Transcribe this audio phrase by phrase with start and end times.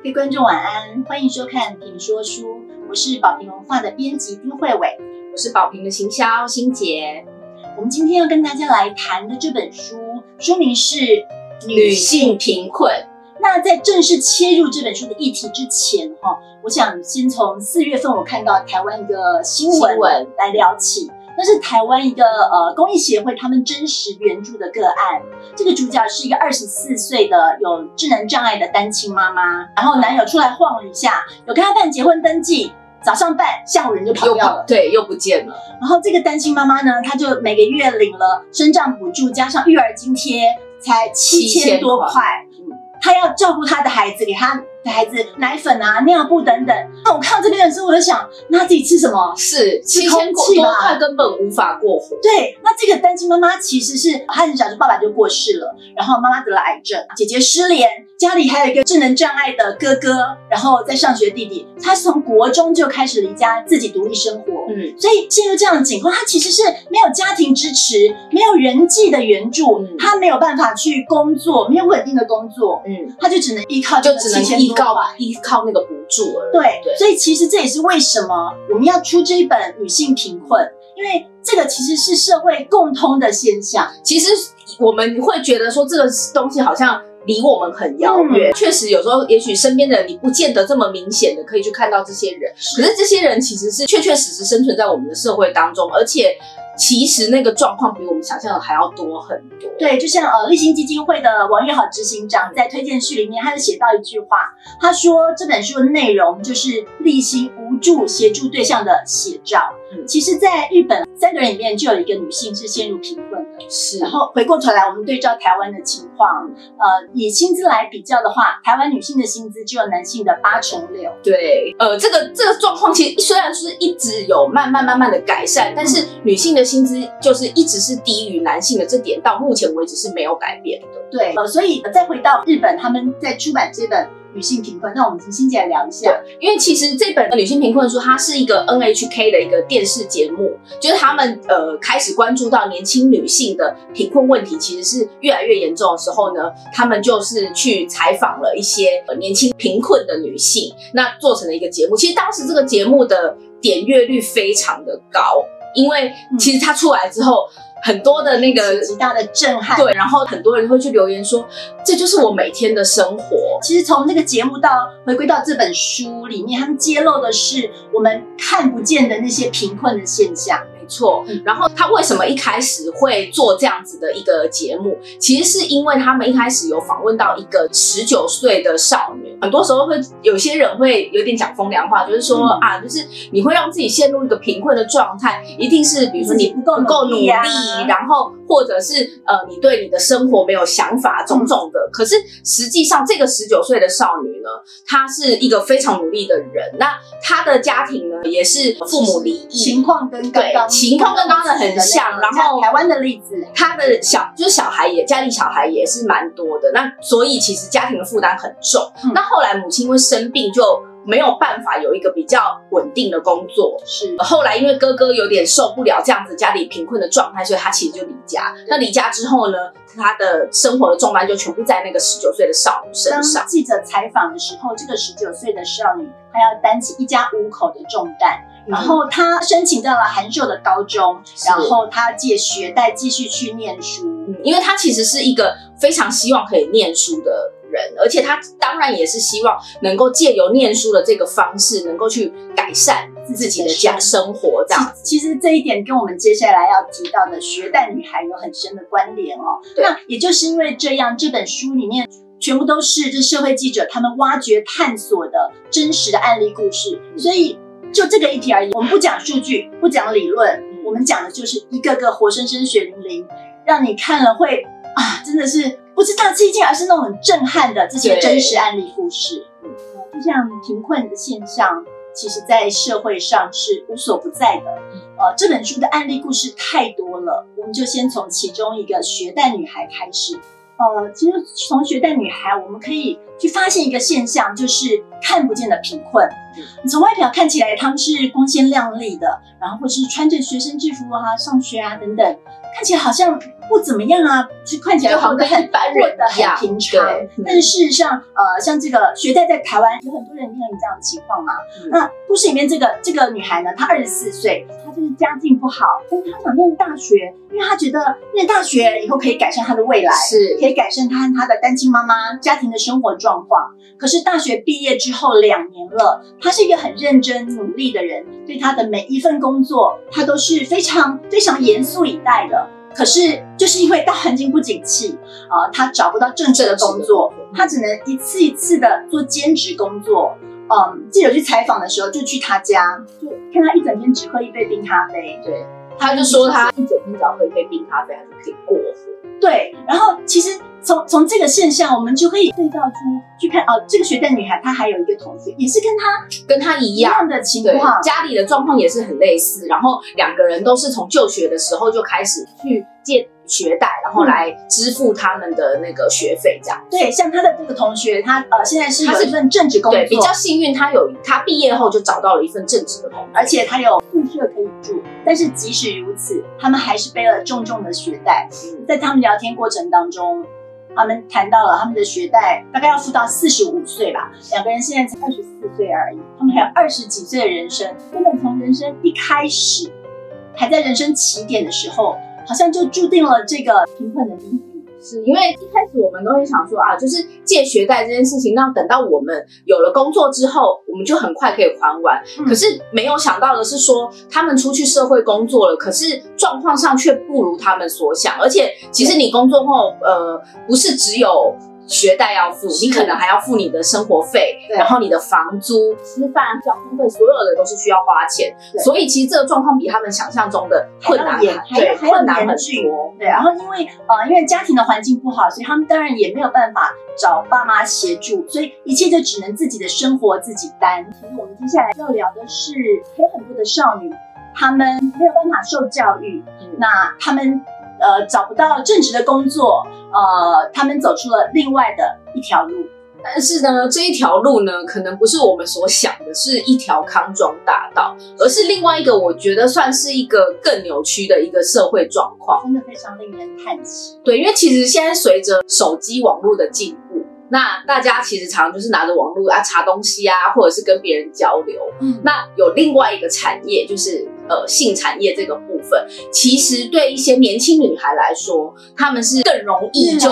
[0.00, 4.96] 各位观众晚安，欢迎收看评说书，我是宝瓶文化的编辑丁慧伟，
[5.32, 7.26] 我是宝瓶的行销心杰。
[7.76, 9.96] 我们今天要跟大家来谈的这本书，
[10.38, 10.98] 书名是
[11.66, 12.92] 《女性贫困》。
[13.40, 21.10] 那在正式切入这本书的议题之前，哈，我想先从四月份我看到台湾一个新闻来聊起。
[21.38, 25.22] 那是台湾一个呃公益协会他们真实援助的个案。
[25.54, 29.42] 这个主角是一个二十四岁的有智能障碍的单亲妈妈，
[29.76, 32.72] 然后男友出来晃了一下，有跟他办结婚登记，
[33.04, 35.54] 早上办，下午人就跑掉了，对，又不见了。
[35.80, 40.42] 然后这个单亲妈妈呢，她就每个月领了生障补助加上育儿津贴，
[40.80, 42.44] 才七千多块。
[43.00, 44.60] 她要照顾她的孩子，给她。
[44.84, 46.74] 孩子奶粉啊、尿布等等。
[47.04, 49.34] 那我看到这边的时候，我就想，那自己吃什么？
[49.36, 50.44] 是七千多
[50.80, 52.16] 块根本无法过活。
[52.22, 61.66] 对，那这个单亲妈妈其实是她很小就爸爸就过世了，然后妈妈得了癌症，姐姐失联，家里还有一个智能障碍的哥哥，然后在上学弟弟。
[61.82, 74.67] 她从国中就开始离家自己独立生活，嗯，所以陷入这样的情况，她其实是没有家庭支持，没有人际的援助，她没有办法去工作，没有稳定的工作，嗯，她就只能依靠，就只能依。
[74.72, 76.52] 靠依靠那个补助而已。
[76.52, 80.62] 对，所以其实这也是为什么我们要出这一本《女性贫困》，
[80.96, 83.90] 因为这个其实是社会共通的现象。
[84.02, 84.28] 其实
[84.78, 88.52] 我们会觉得说这个东西好像离我们很遥远。
[88.54, 96.36] 确实，有时候也许身边的人你不见得这么明显的可以去看到这些人，可是这些人其实是确确实实生存在我们的社会当中，而且。
[96.78, 99.68] 其实那个状况比我们想象的还要多很多。
[99.78, 109.60] 对，就像呃立新基金会的王玉好执行长在推荐序里面，他就写到一句话，他说这本书的内容就是立新无助协助对象的写照。
[110.06, 113.48] 其实，在日本三个人里面就有一个女性是陷入贫困的。
[113.68, 113.98] 是。
[113.98, 121.10] 然后回过头来，我们对照台湾的情况，呃，以薪资来比较的话，台湾女性的薪资只有男性的八成六。
[121.22, 121.74] 对。
[121.78, 130.86] 呃，这个这个状况其实虽然是一直有慢慢慢慢的改善，但是女性的薪资就是一直是低于男性的，这点到目前为止是没有改变的。
[131.10, 131.32] 对。
[131.34, 134.06] 呃，所以再回到日本，他们在出版这本。
[134.34, 136.20] 女性贫困，那我们从欣姐来聊一下。
[136.40, 151.96] 因为其实这本女性贫困书，它是一个 NHK 的一个电视节目，就是他们呃开始关注到年轻女性的贫困问题，其实是越来越严重的时候呢，他们就是去采访了一些年轻贫困的女性，那做成了一个节目。
[151.96, 157.48] 其实当时这个节目的点阅率非常的高，因为其实它出来之后。
[157.82, 161.48] 很多的那个极大的震撼，对，然后很多人会去留言说，
[161.84, 163.58] 这就是我每天的生活。
[163.62, 170.60] 其实从那个节目到回归到这本书里面，他们揭露的是我们看不见的那些贫困的现象。
[170.88, 174.98] 错，然后他为什么一开始会做这样子的一个节目？
[175.20, 191.78] 其实是因为他们一开始有访问到一个十九岁的少女，很多时候会有些人会有点讲风凉话，就是说啊，就是你会让自己陷入一个贫困的状态，一定是比如说你不够够努力，然后或者是呃你对你的生活没有想法种种的。
[191.92, 194.48] 可是实际上这个十九岁的少女呢，
[194.86, 200.68] 她是一个非常努力的人，那她的家庭呢也是父母离异，情况跟刚刚。
[200.68, 208.82] 情况跟刚刚的很像，然后台湾的例子，她的小就是小孩也家里小孩也是蛮多的，那所以其实家庭的负担很重。
[209.14, 210.62] 那后来母亲因为生病就
[211.08, 218.54] 没有办法有一个比较稳定的工作，是后来因为哥哥有点受不了这样子家里贫困的状态，所以他其实就离家。
[218.68, 219.56] 那离家之后呢，
[219.96, 223.46] 他的生活的重担就全部在那个十九岁的少女身上。
[223.46, 228.38] 记者采访的时候，这个十九岁的少女她要担起一家五口的重担。
[228.66, 234.04] 然后他申请到了函授的高中，然后他借学贷继续去念书，
[234.42, 244.64] 因为他其实是一个非常希望可以念书的人，而且他当然也是希望能够借由念书的这个方式，能够去改善自己的家生活。
[244.68, 249.60] 这样，其实这一点跟我们接下来要提到的学贷女孩有很深的关联哦。
[249.76, 252.08] 那也就是因为这样，这本书里面
[252.40, 257.58] 全部都是这社会记者他们挖掘探索的真实的案例故事，所以。
[257.90, 263.26] 就这个议题而已，我们不讲数据，不讲理论，我们讲的就是一个个活生生、血淋淋，
[263.64, 264.62] 让你看了会
[264.98, 269.46] 啊，真的是不知道吃一惊，而是那种很震撼的这些真实案例故事。
[270.12, 270.34] 就像
[270.66, 274.64] 贫困的现象，其实在社会上是无所不在的。
[275.16, 280.34] 呃，这本书的案例故事太多了，我们就先从其中一个学贷女孩开始。
[280.78, 281.32] 呃，其实
[281.68, 286.28] 从学贷女孩，我们可以去发现一个现象，就是看不见的贫困。
[286.82, 292.38] 你从外表看起来他们是光鲜亮丽的，然后或是穿着学生制服啊上学啊等等，
[292.74, 297.04] 看起来好像不怎么样啊，就看起来好像很一般人很平常。
[297.44, 301.52] 但是事实上，呃，像这个学贷在台湾有很多人面临这样的情况嘛。
[301.90, 313.74] 那故事里面这个这个女孩呢，她二十四岁，她就是家境不好，但是她想念大学，因为她觉得念大学以后可以改善她的未来，是可以改善她和她的单亲妈妈家庭的生活状况。
[313.98, 322.68] 可是大学毕业之后两年了，她是一个很认真努力的人，对她的每一份工作，她都是非常非常严肃以待的。
[322.94, 325.18] 可是就是因为大环境不景气，
[325.48, 330.36] 啊，他找不到正式的工作，他只能一次一次的做兼职工作。
[330.70, 335.40] 嗯，记者去采访的时候，就去他家，就看他一整天只喝一杯冰咖啡。
[335.42, 335.66] 对，
[335.98, 338.82] 他就说他一整天只要喝一杯冰咖啡，他就可以过活。
[339.40, 342.94] 对，然后其实从从这个现象，我们就可以对照出
[343.40, 353.28] 去看哦，这个学贷女孩她还有一个同学，也是跟她跟她一样的情况，家里的状况也是很类似，然后两个人都是从就学的时候就开始去借。
[353.48, 356.78] 学贷，然后来支付他们的那个学费，这样。
[356.90, 365.02] 对，像他的这个同学，他呃现在是有一份正职工作，比较幸运，他有他毕业后就找到了一份正职的工作，而且他有宿舍可以住。
[365.24, 368.48] 但是即使如此，他们还是背了重重的学贷。
[368.86, 370.44] 在他们聊天过程当中，
[370.94, 379.90] 他们谈到了他们的学贷大概要付到四十五岁吧，两个人现在才二十四岁而已，他们还有二十几岁的人生，根本从人生一开始，
[380.54, 382.16] 还在人生起点的时候。
[382.46, 384.62] 好像就注定了这个贫困的命运，
[385.08, 392.22] 是因为一开始我们都会想说啊，就是借学贷这件事情，那等到我们有了工作之后，我们就很快可以还完。
[392.46, 401.54] 可是没有想到的是说，他们出去社会工作了，可是状况上却不如他们所想，而且其实你工作后，呃，不是只有。
[401.88, 408.54] 学贷要付，你可能还要付你的生活费，然后你的房租、吃饭、交通费，所有的都是需要花钱。
[408.84, 413.14] 所以其实这个状况比他们想象中的困难，对，困难很多。
[413.18, 421.04] 对，然后因为呃，因为家庭的环境不好，所以他们当然也没有办法找爸妈协助，所以一切就只能自己的生活自己担。
[421.12, 422.74] 其实我们接下来要聊的是，
[423.16, 424.12] 还有很多的少女，
[424.54, 426.44] 她们没有办法受教育，
[426.76, 426.86] 那
[427.18, 427.64] 她们。
[428.00, 432.74] 呃，找不到正职的工作，呃，他们走出了另外的一条路。
[433.20, 444.16] 但是呢，这一条路呢，可能不是我们所想的，是一条康庄大道，而是另外一个，我觉得算是一个更扭曲的一个社会状况，真的非常令人叹息。
[444.24, 447.24] 对，因为其实现在随着手机网络的进步。
[447.50, 451.80] 那大家其实常常就是拿着网络啊查东西啊，或者是跟别人交流。
[452.00, 460.28] 嗯，那有另外一个产业，就是呃性产业这个部分，其实对一些年轻女孩来说，她们是更容易就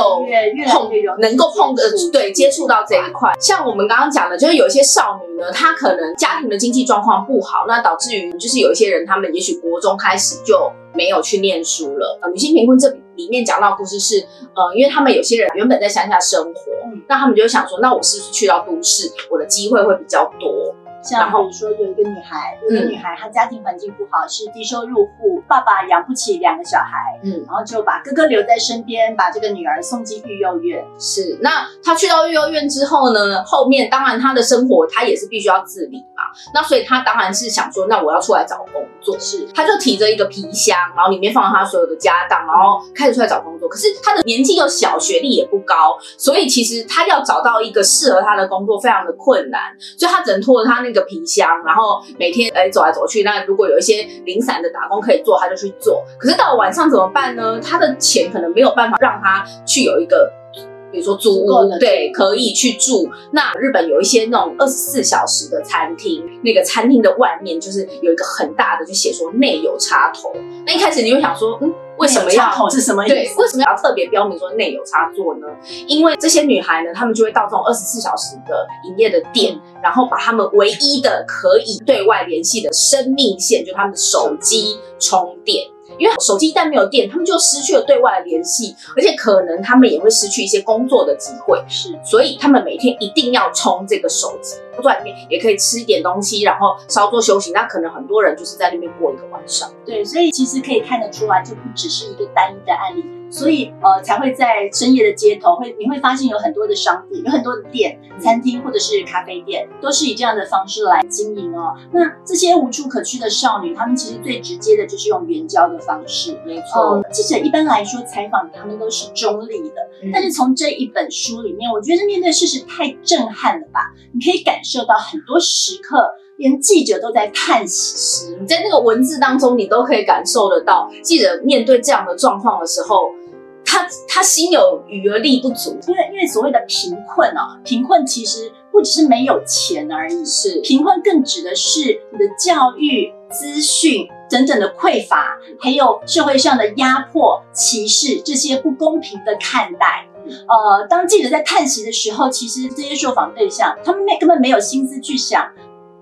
[0.67, 0.91] 碰
[1.21, 1.83] 能够碰的
[2.13, 3.33] 对接触到这一块。
[3.41, 10.73] 像我们刚刚讲的，就是有一些少女呢，她可能家庭的经济状况不好，那导致于就是有一些人，他们也许国中开始就。
[10.95, 12.19] 没有去念书了。
[12.23, 16.73] 呃，女性贫困这里面讲到故事是，呃，因为他们有些人原本在乡下生活，
[17.07, 20.75] 那他们就想说，那我是不是去到都市，我的机会会比较多？
[21.07, 30.85] 像比如说有一个女孩，有一个女孩，她家庭环境不好，是低收入户，爸爸养不起两个小孩，嗯，然后就把哥哥留在身边，把这个女儿送进育幼院。
[30.99, 43.69] 是，那她去到育幼院之后呢，后面当然她的生活她也是必须要自理嘛，那所以她当然是想说，那我要出来找工作，是，她就提着一个皮箱，然后里面放了她所有的家当，然后开始出来找工作。
[43.69, 49.61] 可是她的年纪又小，学历也不高，所以其实她要找到一个适合她的工作非常的困难，
[49.97, 50.96] 所以她只能拖着她那。
[50.96, 53.23] 个皮箱，然后每天哎走来走去。
[53.23, 56.05] 那如果有一些零散的打工可以做，他就去做。
[56.19, 57.61] 可是到了晚上怎么办呢？
[57.61, 60.31] 他的钱可能没有办法让他去有一个，
[60.91, 63.09] 比如说租屋，对，可以去住。
[63.33, 70.33] 那日本有一些那种二十四小时的餐厅，那个餐厅的外面就是有一个很大的，就写说内有插头。
[70.67, 71.73] 那一开始你会想说，嗯。
[71.99, 73.15] 为什么要是什么意思？
[73.15, 75.47] 对，为什么要特别标明说内有插座呢？
[75.87, 85.67] 因为这些女孩呢，她们就会到这种二十四小时的营业的店，然后把她们唯一的可以对外联系的生命线，就她们的手机充电。
[85.99, 91.63] 因为手机一旦没有电，他们就失去了对外的联系，而且可能他们也会失去一些工作的机会。
[91.69, 97.53] 是，所以他们每天一定要充这个手机，坐在里面也可以吃一点东西，然后稍作休息。
[97.53, 99.71] 那可能很多人就是在那边过一个晚上。
[99.85, 103.05] 对，所以其实可以看得出来，就不只是一个单一的案例。
[103.31, 111.75] 所以呃才会在深夜的街头会你会发现有很多的商店，有很多的店、餐厅或者是咖啡店，都是以这样的方式来经营哦。
[111.93, 116.39] 那这些无处可去的少女，她们其实最直接的就是用援交的方式。
[116.47, 119.77] 没错，记者一般来说采访他们都是中立的，
[120.13, 123.93] 但是从这一本书里面，我觉得面对事实太震撼了吧？
[124.13, 126.11] 你可以感受到很多时刻。
[126.37, 133.11] 连记者都在叹息，你在那个文字当中，你都可以感受得到，记者面对这样的状况的时候，
[133.65, 141.81] 他他心有余而力不足，因为因为所谓的贫困啊，贫困其实不只是没有钱而已，是贫困更指的是
[142.13, 150.07] 你的教育、资讯等等的匮乏，还有社会上的压迫、歧视这些不公平的看待。
[150.27, 155.49] 呃，当记者在叹息的时候，其实这些受访对象他们没根本没有心思去想。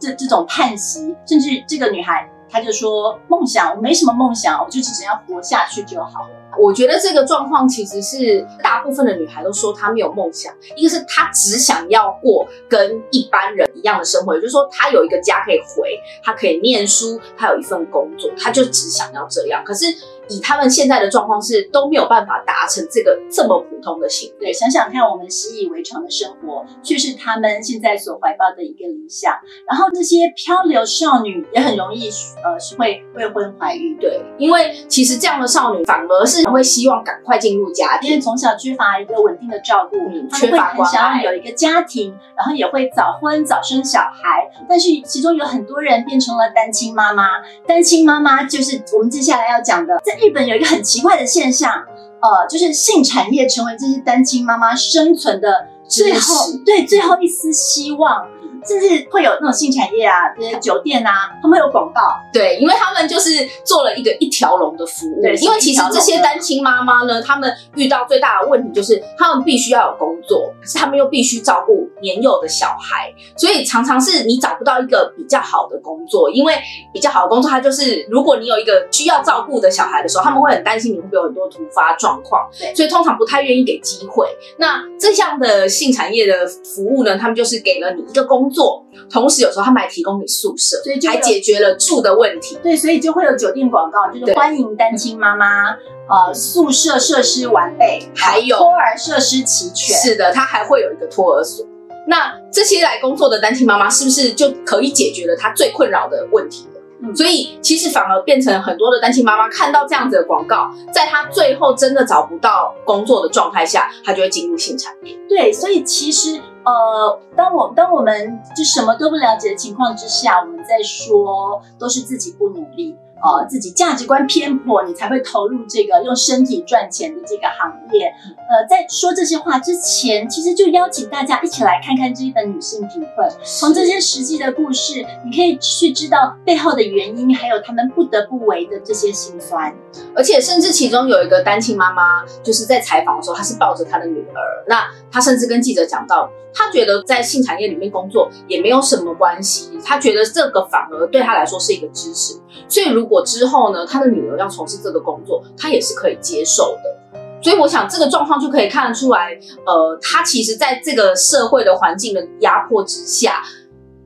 [0.04, 19.62] 这这种叹息，甚至这个女孩，她就说：“梦想，我没什么梦想，我就只想要活下去就好了。”我觉得这个状况其实是大部分的女孩都说她没有梦想，一个是她只想要过跟一般人一样的生活，也就是说她有一个家可以回，她可以念书，她有一份工作，她就只想要这样。
[19.64, 19.86] 可是。
[20.28, 24.36] 以他们现在的状况是都没有办法达成这个这么普通的幸福。
[24.40, 29.34] 对，想想看，我们习以为常的生活，却是他们现在所怀抱的一个理想。
[29.68, 32.08] 然后这些漂流少女也很容易，
[32.42, 33.98] 呃，是会未婚怀孕。
[33.98, 39.96] 对，因为其实这样的少女反而是会希望赶快进入家庭，因为从小缺乏一个稳定的照顾，
[40.36, 44.50] 缺乏很想要有一个家庭，然后也会早婚早生小孩。
[44.68, 47.26] 但是其中有很多人变成了单亲妈妈，
[47.66, 49.98] 单亲妈妈就是我们接下来要讲的。
[50.04, 56.34] 在日本有一个很奇怪的现象，呃，就是性产业成为这些单亲妈妈生存的最后
[56.64, 58.26] 对最后一丝希望。
[58.66, 62.00] 甚至会有那种性产业啊，这些酒店啊，他们有广告。
[62.32, 65.20] 对，因为他们就是做了一个一条龙的服务。
[65.20, 76.30] 对，因为其实这些单亲妈妈呢，他们遇到最大的问题就是他们必须要有工作，可是他们又必须照顾年幼的小孩，所以常常是你找不到一个比较好的工作。
[76.30, 76.54] 因为
[76.92, 82.48] 比较好的工作，它就是如果你有一个需要照顾的小孩的时候，他们会很担心你会不会有很多突发状况。
[82.58, 84.26] 对，所以通常不太愿意给机会。
[84.56, 88.50] 那这项的性产业的服务呢，他们就是给了你一个工。
[88.54, 92.56] 做，同时有时候他们还提供你宿舍，所以还解决了住的问题。
[92.62, 95.72] 对，所以就会有酒店广告，就是欢迎单亲妈妈，
[96.08, 99.96] 呃，宿舍设施完备，还有托儿设施齐全。
[99.98, 101.66] 是的，他还会有一个托儿所。
[102.06, 106.68] 那这些来工作的单亲妈妈，是不是就可以解决了她最困扰的问题？
[107.14, 115.16] 所以其实反而变成很多的单亲妈妈看到这样子的广告，在她最后真的找不到工作的状态下，她就会进入性产业。
[115.28, 116.40] 对，所以其实。
[116.66, 122.96] 呃，当我当我们就什么都不了解的情况之下，我们在说都是自己不努力。
[123.24, 128.12] 呃，自己价值观偏颇，你才会投入这个用身体赚钱的这个行业。
[128.50, 133.26] 呃，在说这些话之前，其实就邀请大家一起来看看这一本《女性贫困》，
[133.58, 139.74] 从这些实际的故事，你可以去知道背后的原因，还有他们不得不为的这些辛酸。
[140.14, 152.34] 而且，甚至其中有一个单亲妈妈，就是在采访的时候，她是抱着她的女儿，那她甚至跟记者讲到，她觉得在性产业里面工作也没有什么关系，她觉得这个反而对她来说是一个支持。
[152.68, 157.20] 所以，如果之后呢，她的女儿要从事这个工作，她也是可以接受的。
[157.42, 163.42] 所以，我想这个状况就可以看得出来，呃，他其实在这个社会的环境的压迫之下，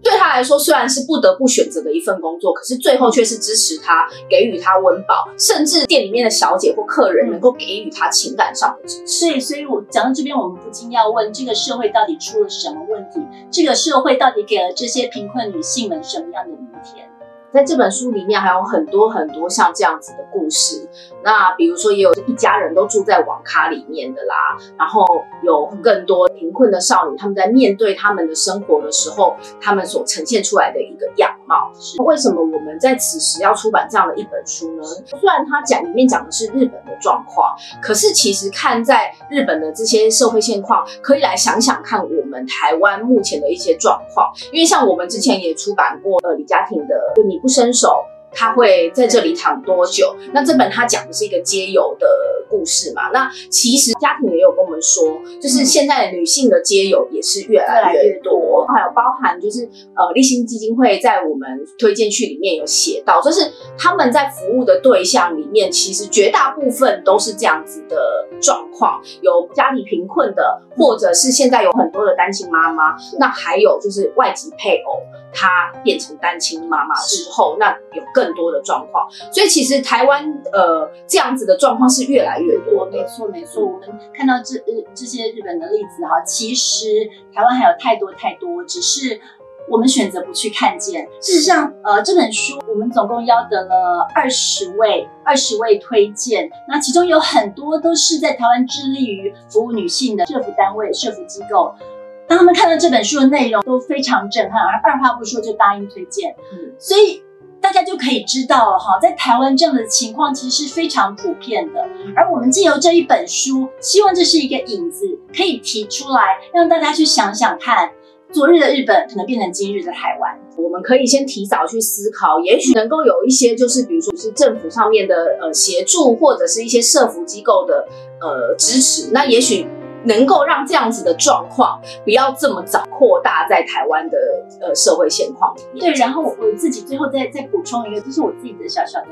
[0.09, 9.07] 对他来说虽然是不得不选择的一份工作，可是最后却是支持他，给予他温饱，甚至店里面的小姐或客人能够给予他情感上的支持。
[9.07, 13.21] 所以，所以我讲到这边，我们不禁要问：这个社会到底出了什么问题？
[13.51, 17.07] 这个社会到底给了这些贫困女性们什么样的明天？
[17.51, 20.89] 在这本书里面还有很多很多像这样子的故事，
[21.25, 24.35] 那比如说也有一家人都住在网咖里面的啦，
[24.79, 25.05] 然后
[25.43, 31.73] 有更多贫困的少女，他们在面对他们的生活的时候，他们所呈现出来的一个样貌。
[32.05, 34.83] 为什么我们在此时要出版这样的一本书呢？
[35.07, 47.39] 虽然它讲里面讲的是日本状况，可是其实看在日本的这些社会现况，可以来想想看我们台湾目前的一些状况，因为像我们之前也出版过呃李家庭的就你。
[47.39, 50.17] 不伸手，他会在这里躺多久？
[50.33, 52.05] 那这本他讲的是一个街友的
[52.51, 53.11] 故事嘛？
[53.13, 67.97] 那其实家庭也有公说，就是现在女性的街友也是越来越多，还有包含就是呃立新基金会在我们推荐序里面有写到，就是他们在服务的对象里面，其实绝大部分都是这样子的
[68.41, 75.01] 状况，有家里贫困的，或者是现在有很多的单亲妈妈，那还有就是外籍配偶，
[75.33, 82.87] 他变成单亲妈妈之后，那有更多的状况，所以其实台湾呃这样子的状况是越来越多。
[82.91, 86.87] 没错没错，我们看到这呃这些日本的例子哈，其实
[87.35, 89.21] 台湾还有太多太多，只是。
[89.71, 91.07] 我们选择不去看见。
[91.21, 96.51] 事实上，呃，这本书我们总共邀得了二十位，二十位推荐。
[96.67, 101.75] 那其中有很多都是在台湾致力于服务女性的社服单位、社服机构。
[102.27, 106.35] 当他们看到这本书的内容，都非常震撼，而二话不说就答应推荐。
[106.51, 107.23] 嗯，所以
[107.61, 111.81] 大家就可以知道了哈，在台湾这样的情况其实是非常普遍的。
[112.17, 117.91] 而我们借由这一本书，希望这是一个引子，可以提出来，让大家去想想看。
[118.31, 127.89] 昨日的日本可能变成今日的台湾，我们可以先提早去思考，也许能够有一些，就是比如说是政府上面的呃协助，或者是一些社服机构的
[128.21, 129.67] 呃支持，那也许
[130.05, 134.17] 能够让这样子的状况不要这么早扩大在台湾的
[134.61, 135.81] 呃社会现况里面。
[135.81, 139.09] 对，然后我自己最后再再补充一个，这是我自己的小小的。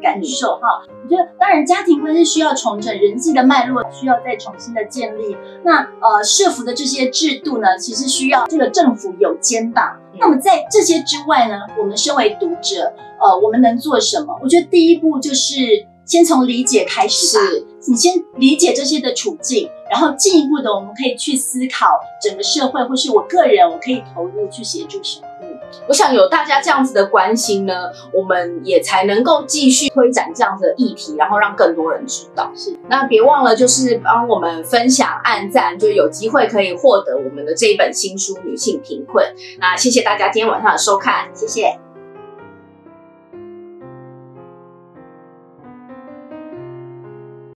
[0.00, 0.68] 感受哈，
[1.02, 5.36] 我觉得当然家庭关系需要重整，人际的脉络需要再重新的建立。
[5.64, 9.98] 那呃，设服的这些制度呢，其实需要这个政府有肩膀。
[10.20, 14.38] 那么在这些之外呢，我们身为读者，呃，我们能做什么？
[14.40, 15.56] 我觉得第一步就是
[16.04, 17.42] 先从理解开始吧。
[17.88, 21.86] 你先理解这些的处境，然后进一步的，我们可以去思考
[22.22, 25.26] 整个社会，或是我个人，我可以投入去协助什么。
[25.86, 27.74] 我想有大家这样子的关心呢，
[28.12, 32.50] 我们也才能够继续推展这样子的议题，然后让更多人知道。
[32.54, 39.24] 是，那别忘了就是帮我们分享、按赞，就有机会可以获得我们的这一本新书《女性贫困》。
[39.60, 41.87] 那谢谢大家今天晚上的收看，谢谢。